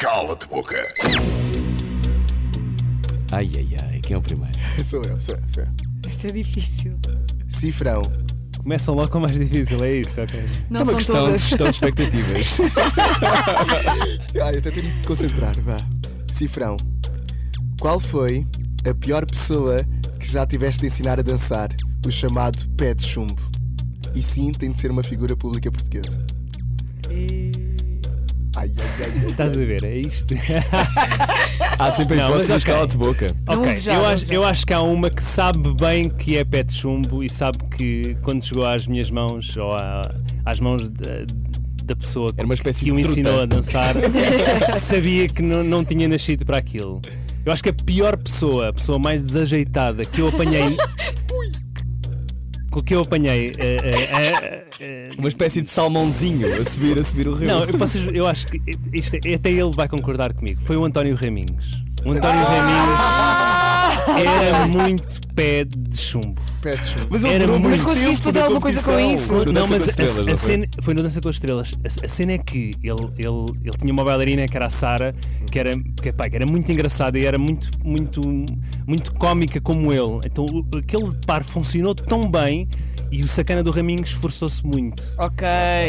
[0.00, 0.94] Cala-te boca.
[3.32, 4.56] Ai, ai, ai, quem é o primeiro?
[4.84, 6.08] Sou eu, sou eu, sou eu.
[6.08, 6.92] Isto é difícil.
[7.48, 8.02] Cifrão.
[8.58, 10.40] Começam logo com o mais difícil, é isso, ok.
[10.68, 11.40] Não é uma são questão de todas.
[11.42, 12.58] gestão de expectativas.
[14.42, 15.80] Ah, eu até tenho de me concentrar, vá.
[16.30, 16.76] Cifrão.
[17.80, 18.46] Qual foi
[18.88, 19.84] a pior pessoa
[20.20, 21.70] que já tiveste de ensinar a dançar?
[22.04, 23.40] O chamado pé de chumbo.
[24.14, 26.24] E sim, tem de ser uma figura pública portuguesa.
[27.08, 27.45] Ai,
[28.56, 29.30] ai, ai, ai.
[29.30, 30.34] Estás a ver, é isto.
[31.78, 33.36] Há sempre a Não, hipótese mas de de boca.
[33.48, 36.62] Ok, já, eu, acho, eu acho que há uma que sabe bem que é pé
[36.62, 40.10] de chumbo e sabe que quando chegou às minhas mãos ou à-
[40.46, 41.26] às mãos da,
[41.84, 43.20] da pessoa Era uma espécie que o de truta.
[43.20, 43.94] ensinou a dançar,
[44.80, 47.02] sabia que não, não tinha nascido para aquilo.
[47.44, 50.74] Eu acho que a pior pessoa, a pessoa mais desajeitada que eu apanhei.
[52.76, 53.54] Com que eu apanhei.
[53.58, 57.48] eh, eh, eh, Uma espécie de salmãozinho a subir, a subir o rio.
[57.48, 58.60] Não, eu, vocês, eu acho que
[58.92, 60.60] isto é- até ele vai concordar comigo.
[60.60, 61.82] Foi o António Raminhos.
[62.04, 62.98] O António Raminhos
[64.10, 66.40] era muito pé de chumbo.
[66.62, 67.06] Pé de chumbo.
[67.10, 69.34] Mas ele Era durou muito- Mas conseguiste fazer alguma coisa com isso?
[69.34, 70.36] No não, mas com as a- Estrelas, a, não foi?
[70.36, 71.74] cena foi no Dança com as Estrelas.
[71.84, 75.14] A, a cena é que ele, ele, ele tinha uma bailarina que era a Sara,
[75.50, 78.22] que era, que, pá, que era muito engraçada e era muito, muito,
[78.86, 80.20] muito cómica como ele.
[80.24, 80.46] Então
[80.76, 82.68] aquele par funcionou tão bem
[83.10, 85.02] e o sacana do Raminhos esforçou-se muito.
[85.18, 85.46] Ok.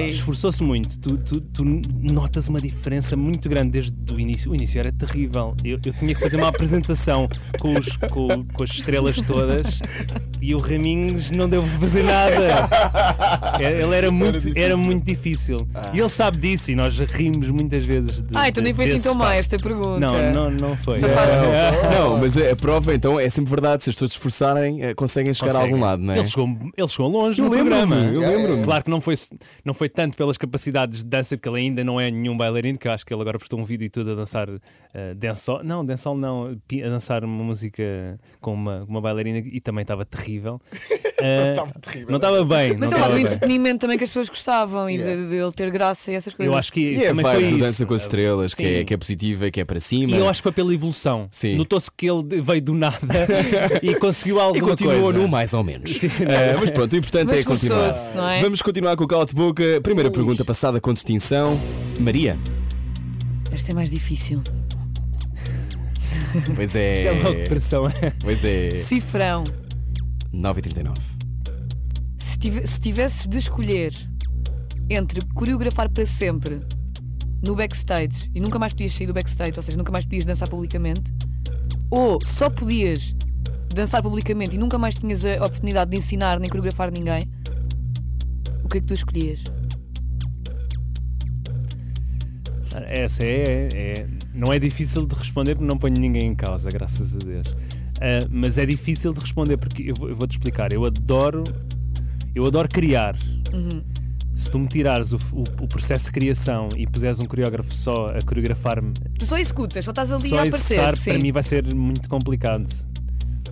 [0.10, 0.98] Esforçou-se muito.
[1.00, 4.52] Tu, tu- tu notas uma diferença muito grande desde o início.
[4.52, 5.56] O início era terrível.
[5.64, 7.28] Eu, eu tinha que fazer uma apresentação
[7.60, 9.80] com, os- com- com as estrelas todas
[10.42, 12.70] e o Raminhos não deu para fazer nada.
[13.60, 14.62] É, Ele era muito, difícil.
[14.64, 15.68] era muito difícil.
[15.94, 18.36] E ele sabe disso e nós rimos muitas vezes de.
[18.38, 20.00] Ah, então nem foi assim tão má esta pergunta.
[20.00, 21.00] Não, não, não foi.
[21.00, 21.32] Só faz-
[21.98, 23.84] Não, mas a, a prova então é sempre verdade.
[23.84, 26.20] Se as pessoas se esforçarem, eh, conseguem chegar a algum lado, não é?
[26.20, 28.11] Ele chegou, ele chegou longe Eu no lembro-me, programa.
[28.13, 28.63] eu lembro-me.
[28.63, 29.16] Claro que não foi,
[29.63, 32.88] não foi tanto pelas capacidades de dança, porque ele ainda não é nenhum bailarino, que
[32.88, 34.59] eu acho que ele agora postou um vídeo e tudo a dançar uh,
[35.16, 35.64] dancehall.
[35.64, 40.61] Não, dancehall não, a dançar uma música com uma, uma bailarina e também estava terrível.
[41.28, 42.08] Uh, Estava terrível.
[42.10, 42.78] não estava bem.
[42.78, 43.23] Mas não é lá do bem.
[43.23, 45.23] entretenimento também que as pessoas gostavam e Yeah.
[45.23, 46.52] de, de ele ter graça e essas coisas.
[46.54, 47.60] Eu acho que E é a também vibe foi isso.
[47.60, 50.16] Dança com as Estrelas, que é, que é positiva, que é para cima.
[50.16, 51.27] E eu acho que foi pela evolução.
[51.32, 51.56] Sim.
[51.56, 53.00] Notou-se que ele veio do nada
[53.82, 55.17] e conseguiu E alguma continuou coisa.
[55.20, 55.89] no mais ou menos.
[55.92, 56.08] Sim.
[56.20, 57.89] Eh, mas pronto, o importante Mas é continuar.
[58.36, 58.42] é?
[58.42, 59.64] Vamos continuar com o cala de boca.
[59.82, 61.60] Primeira pergunta passada com distinção.
[62.00, 62.38] Maria.
[63.52, 64.44] Esta é mais difícil.
[66.56, 67.48] Pois Isto é logo é.
[67.48, 67.88] pressão.
[68.22, 68.73] Pois é.
[68.76, 69.45] Cifrão.
[70.37, 70.98] 9h39.
[72.17, 73.93] Se, tive- se tivesses de escolher
[74.89, 76.61] entre coreografar para sempre
[77.42, 80.47] no backstage e nunca mais podias sair do backstage, ou seja, nunca mais podias dançar
[80.49, 81.11] publicamente,
[81.89, 83.15] ou só podias
[83.73, 87.30] dançar publicamente e nunca mais tinhas a oportunidade de ensinar nem coreografar ninguém,
[88.64, 89.43] o que é que tu escolhias?
[92.87, 97.15] Essa é, é- Não é difícil de responder porque não ponho ninguém em causa, graças
[97.15, 97.47] a Deus.
[97.99, 100.71] Ah, mas é difícil de responder porque eu, vou- eu vou-te explicar.
[100.71, 101.43] Eu adoro.
[102.35, 103.15] Eu adoro criar.
[104.35, 108.05] Se tu me tirares o, o- o processo de criação e puseres um coreógrafo só
[108.08, 111.09] a coreografar-me, Tu só executas, só estás ali só a aparecer, executar, sim.
[111.11, 112.65] para mim vai ser muito complicado.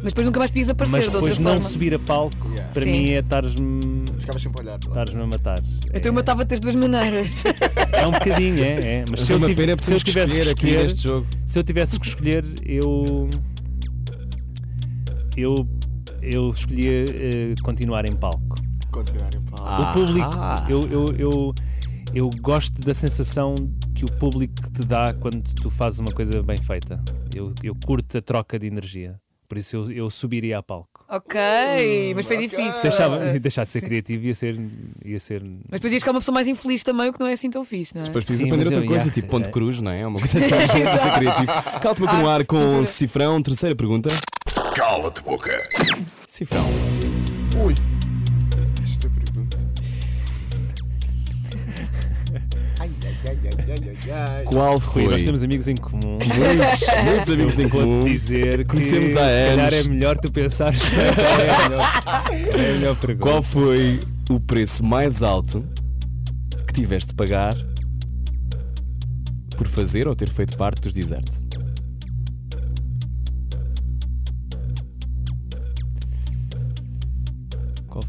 [0.04, 1.68] mas depois nunca mais podias aparecer Mas de outra depois não forma.
[1.68, 2.72] subir a palco, Yeah.
[2.72, 2.92] para Sim.
[2.92, 4.80] mim é estares-me Ficava sempre a olhar.
[4.80, 5.64] estares-me a matar.
[5.88, 7.44] Então eu É- matava-te das duas maneiras.
[7.92, 8.74] É um bocadinho, é.
[8.98, 9.00] é.
[9.02, 10.10] Mas, Mas se é eu, tive- pena se eu tivesse que
[10.42, 11.28] escolher aqui escolher, neste jogo.
[11.48, 13.30] se eu tivesse que escolher, eu.
[15.36, 15.68] Eu.
[16.22, 18.56] Eu escolhia eh, continuar em palco.
[18.92, 19.82] Continuar em pau.
[19.90, 20.30] O público.
[20.34, 20.66] Ah.
[20.68, 21.54] Eu, eu, eu,
[22.14, 26.60] eu gosto da sensação que o público te dá quando tu fazes uma coisa bem
[26.60, 27.04] feita.
[27.34, 29.20] Eu, eu curto a troca de energia.
[29.48, 31.06] Por isso eu, eu subiria a palco.
[31.08, 32.82] ok, mas foi difícil.
[32.82, 34.60] Deixava, deixar de ser criativo ia ser.
[35.06, 37.34] Ia ser Mas depois ias ficar uma pessoa mais infeliz também, o que não é
[37.34, 38.06] assim tão fixe, não é?
[38.06, 39.52] Depois podias Sim, aprender mas outra eu- coisa, yeah, tipo ponto é.
[39.52, 40.08] cruz, não é?
[40.08, 41.46] Uma coisa assim, a ser criativo.
[41.80, 42.86] Cala-te para continuar com.
[42.88, 43.40] Cifrão.
[43.44, 44.10] Terceira pergunta.
[44.76, 45.58] Cala-te boca.
[46.28, 46.66] Cifrão.
[47.64, 47.74] Ui.
[48.84, 49.58] Esta pergunta.
[52.78, 54.44] Ai, ai, ai, ai, ai, ai, ai.
[54.44, 55.08] Qual foi?
[55.08, 56.18] Nós temos amigos em comum.
[56.36, 58.04] muitos, muitos amigos em comum.
[58.04, 59.86] dizer que Conhecemos se há calhar anos.
[59.86, 61.94] é melhor tu pensares qual é a melhor,
[62.60, 63.30] é a melhor pergunta.
[63.30, 65.64] Qual foi o preço mais alto
[66.68, 67.56] que tiveste de pagar
[69.56, 71.45] por fazer ou ter feito parte dos desertos?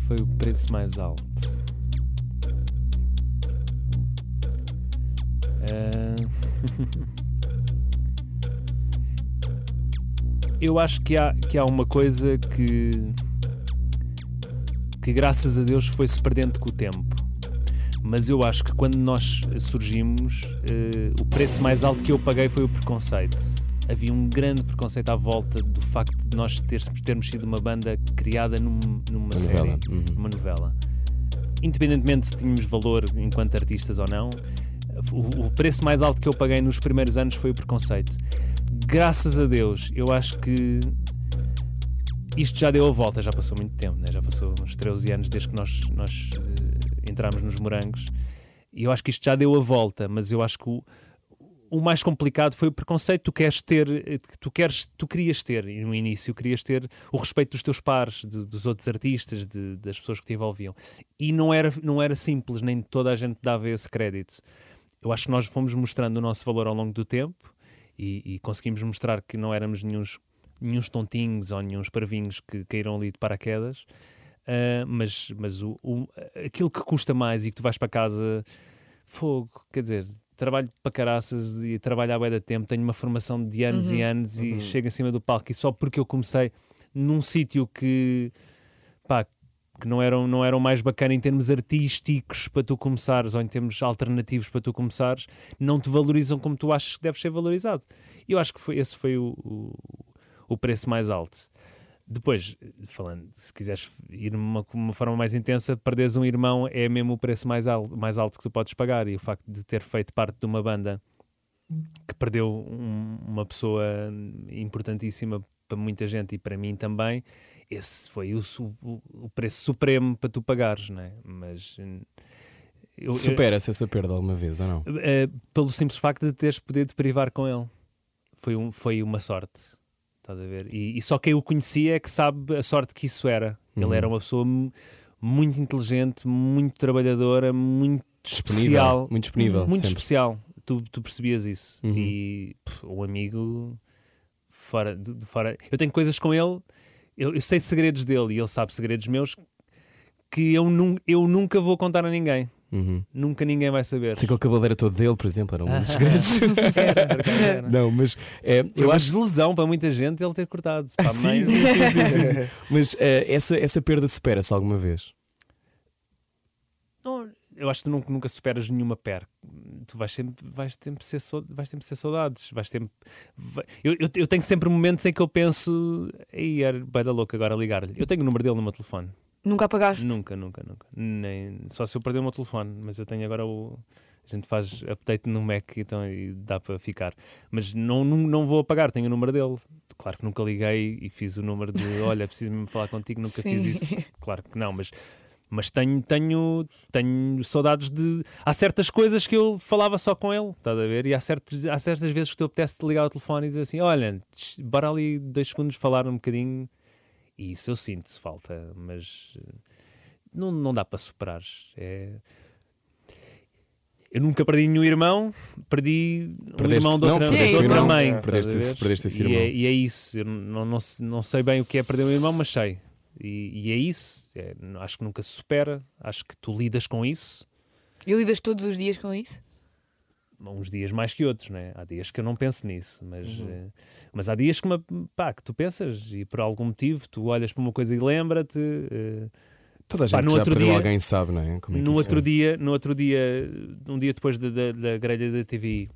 [0.07, 1.59] Foi o preço mais alto?
[5.63, 6.17] Ah,
[10.59, 13.13] Eu acho que há, que há uma coisa que,
[15.03, 17.15] que graças a Deus foi-se perdendo com o tempo.
[18.03, 22.49] Mas eu acho que quando nós surgimos, eh, o preço mais alto que eu paguei
[22.49, 23.37] foi o preconceito.
[23.89, 27.97] Havia um grande preconceito à volta do facto de nós termos, termos sido uma banda
[28.17, 30.05] criada num- numa Uma série, novela, uhum.
[30.15, 30.77] numa novela.
[31.63, 34.31] Independentemente se tínhamos valor enquanto artistas ou não,
[35.13, 38.17] o, o preço mais alto que eu paguei nos primeiros anos foi o preconceito.
[38.87, 40.81] Graças a Deus, eu acho que
[42.37, 44.11] isto já deu a volta, já passou muito tempo, né?
[44.13, 48.07] já passou uns 13 anos desde que nós, nós eh, entramos nos morangos.
[48.73, 50.85] E eu acho que isto já deu a volta, mas eu acho que o,
[51.77, 53.87] o mais complicado foi o preconceito que tu queres ter,
[54.21, 58.23] que tu queres, tu querias ter no início, querias ter o respeito dos teus pares,
[58.25, 60.75] de- dos outros artistas, de- das pessoas que te envolviam.
[61.19, 64.39] E não era, não era simples, nem toda a gente dava esse crédito.
[65.03, 67.53] Eu acho que nós fomos mostrando o nosso valor ao longo do tempo
[67.99, 70.19] e, e conseguimos mostrar que não éramos nenhuns,
[70.61, 73.85] nenhuns tontinhos ou nenhuns parvinhos que caíram ali de paraquedas.
[74.47, 76.07] Ah, mas mas o, o-
[76.45, 78.43] aquilo que custa mais e que tu vais para casa,
[79.05, 83.43] fogo, quer dizer, trabalho para caraças e trabalho há bué de tempo, tenho uma formação
[83.43, 86.53] de anos e anos e chego em cima do palco e só porque eu comecei
[86.95, 88.31] num sítio que
[89.07, 89.27] pá,
[89.81, 93.47] que não eram, não eram mais bacana em termos artísticos para tu começares ou em
[93.47, 95.27] termos alternativos para tu começares,
[95.59, 97.83] não te valorizam como tu achas que deves ser valorizado.
[98.29, 99.75] E eu acho que foi, esse foi o, o,
[100.49, 101.37] o preço mais alto.
[102.09, 102.57] Depois,
[102.87, 107.15] falando, se quiseres ir uma, com uma forma mais intensa, perderes um irmão é mesmo
[107.15, 109.09] o preço mais alto, mais alto que tu podes pagar.
[109.09, 111.03] E o facto de ter feito parte de uma banda
[112.07, 113.85] que perdeu um- uma pessoa
[114.51, 117.25] importantíssima para muita gente e para mim também,
[117.69, 118.41] esse foi o,
[118.81, 121.13] o- o preço supremo para tu pagares, não é?
[121.25, 121.77] Mas
[123.13, 124.85] Supera-se essa perda alguma vez ou não?
[125.03, 127.69] eh, pelo simples facto de teres podido privar com ele.
[128.33, 129.77] Foi, um, foi uma sorte.
[130.27, 130.67] Estás a ver?
[130.75, 133.57] E, e só quem o conhecia é que sabe a sorte que isso era.
[133.77, 133.85] Uhum.
[133.85, 134.73] Ele era uma pessoa mu-
[135.21, 139.09] muito inteligente, muito trabalhadora, muito Disponível, especial.
[139.09, 139.89] muito disponível, Muito sempre.
[139.89, 140.41] especial.
[140.65, 141.87] Tu, tu percebias isso.
[141.87, 141.95] Uhum.
[141.97, 143.79] E pff, o amigo
[144.51, 145.57] fora, de, fora.
[145.71, 146.59] Eu tenho coisas com ele,
[147.17, 149.37] eu, eu sei segredos dele e ele sabe segredos meus
[150.29, 152.51] que eu, nun, eu nunca vou contar a ninguém.
[152.73, 153.05] Uhum.
[153.15, 154.17] Nunca ninguém vai saber.
[154.17, 156.41] Que aquele cabelo era todo dele, por exemplo, era um dos segredos.
[157.71, 160.91] não, mas é, eu acho desilusão para muita gente ele ter cortado.
[160.97, 162.51] Para a mãe, Sim, sim, sim, sim, sim, sim.
[162.71, 165.15] Mas eh, essa, essa perda supera-se alguma vez?
[167.05, 169.29] Não, eu acho que tu nunca, nunca superas nenhuma perca.
[169.87, 171.19] Tu vais sempre, vais sempre, ser,
[171.49, 172.51] vais sempre ser saudades.
[172.51, 172.91] Vais sempre,
[173.37, 177.13] vai- eu, eu, eu tenho sempre momentos em que eu penso, aí era bem da
[177.13, 177.95] louca agora ligar-lhe.
[177.97, 179.09] Eu tenho o número dele no meu telefone.
[179.47, 180.05] Nunca apagaste?
[180.05, 180.89] Nunca, nunca, nunca.
[180.93, 183.79] Nem, só se eu perder o meu telefone, mas eu tenho agora o.
[184.25, 187.15] A gente faz update no Mac então, e dá para ficar.
[187.49, 189.55] Mas não, não, não vou apagar, tenho o número dele.
[189.97, 193.41] Claro que nunca liguei e fiz o número de olha, preciso mesmo falar contigo, nunca
[193.41, 193.51] Sim.
[193.51, 193.97] fiz isso.
[194.21, 194.91] Claro que não, mas,
[195.49, 198.25] mas tenho, tenho, tenho saudades de.
[198.45, 201.07] Há certas coisas que eu falava só com ele, estás a ver?
[201.07, 203.61] E há, certos, há certas vezes que tu apetece te ligar ao telefone e dizer
[203.61, 206.69] assim: olha, tch, bora ali dois segundos falar um bocadinho.
[207.39, 209.55] E isso eu sinto falta, mas eh,
[210.33, 211.43] não, não dá para superar.
[211.77, 212.15] É...
[214.11, 215.35] Eu nunca perdi nenhum irmão,
[215.69, 217.87] perdi um Perdeste- irmão de não, outra, perdeste de um outra irmão.
[217.89, 218.11] mãe.
[218.13, 218.21] É.
[218.21, 219.39] Perdeste esse- perdeste esse e, irmão.
[219.41, 220.19] é, e é isso.
[220.19, 222.79] Eu não, não, não sei bem o que é perder um irmão, mas sei.
[223.21, 224.31] E, e é isso.
[224.35, 225.85] É, não- acho que nunca se supera.
[226.01, 227.47] Acho que tu lidas com isso.
[228.07, 229.43] E lidas todos os dias com isso?
[230.41, 231.73] Uns dias mais que outros, né?
[231.75, 233.49] Há dias que eu não penso nisso, mas, Uhum.
[233.49, 233.67] eh,
[234.13, 234.83] mas há dias que, me-
[235.17, 238.59] pá, que tu pensas e por algum motivo tu olhas para uma coisa e lembra-te.
[238.91, 239.29] eh,
[239.89, 241.61] Toda a Pá, gente no que já outro dia- alguém sabe, não é?
[241.61, 242.21] Como é que no outro é?
[242.23, 243.49] dia, no outro dia,
[243.89, 245.89] um dia depois da, da, da grelha da TV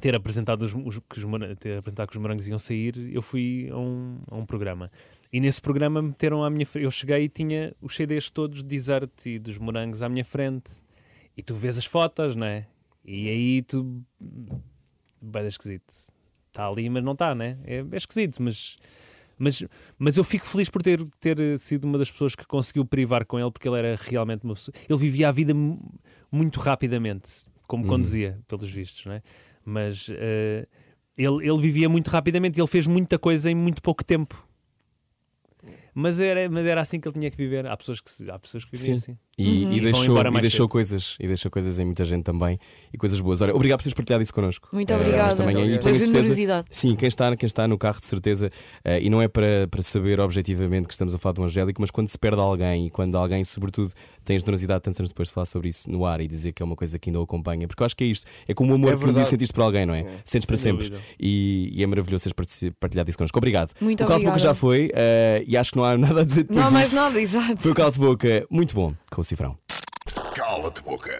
[0.00, 1.24] ter apresentado os, os- que os,
[1.58, 4.90] ter apresentado que os morangos iam sair, eu fui a um, a um programa.
[5.32, 6.84] E nesse programa meteram à minha frente.
[6.84, 10.70] Eu cheguei e tinha os CDs todos de Desert e dos morangos à minha frente.
[11.36, 12.66] E tu vês as fotos, não é?
[13.10, 14.02] E aí tu.
[15.22, 15.90] Dar esquisito.
[16.48, 17.58] Está ali, mas não está, né?
[17.64, 18.76] É, é esquisito, mas.
[19.40, 19.64] Mas,
[19.96, 23.38] mas eu fico feliz por ter, ter sido uma das pessoas que conseguiu privar com
[23.38, 24.74] ele, porque ele era realmente uma pessoa.
[24.88, 25.78] Ele vivia a vida mu-
[26.30, 27.88] muito rapidamente, como Uhum.
[27.90, 29.22] conduzia, pelos vistos, não é?
[29.64, 30.66] Mas eh,
[31.16, 34.44] ele, ele vivia muito rapidamente e ele fez muita coisa em muito pouco tempo.
[35.94, 37.64] Mas era, mas era assim que ele tinha que viver.
[37.66, 39.12] Há pessoas que, há pessoas que vivem Sim.
[39.12, 39.18] assim.
[39.38, 39.72] E, Uhum.
[39.72, 40.68] e E deixou, e deixou cedo.
[40.68, 42.58] coisas, e deixou coisas em muita gente também
[42.92, 43.40] e coisas boas.
[43.40, 44.68] Olha, obrigado por teres partilhado isso connosco.
[44.72, 45.28] Muito Eh, obrigada.
[45.28, 45.60] esta manhã.
[45.60, 46.66] E Pela tenho Pela certeza- generosidade.
[46.72, 48.50] Sim, quem está, quem está no carro de certeza,
[48.84, 51.80] eh, e não é para, para saber objetivamente que estamos a falar de um angélico,
[51.80, 53.92] mas quando se perde alguém e quando alguém, sobretudo,
[54.24, 56.60] tem a generosidade tantos anos depois de falar sobre isso no ar e dizer que
[56.60, 58.72] é uma coisa que ainda o acompanha, porque eu acho que é isto, é como
[58.72, 60.04] o amor É que um dia sentiste por alguém, não é?
[60.24, 60.92] Sentes para Sem sempre.
[61.18, 63.38] E, e é maravilhoso partici- partilhado isso connosco.
[63.38, 63.70] Obrigado.
[63.80, 66.24] Muito o Cala de Boca já foi eh, e acho que não há nada a
[66.24, 67.56] dizer depois Não há mais nada, exato.
[67.58, 69.58] Foi o Cala de Boca, muito bom, com Cifrão.
[70.34, 71.14] Cala Cala-te boca.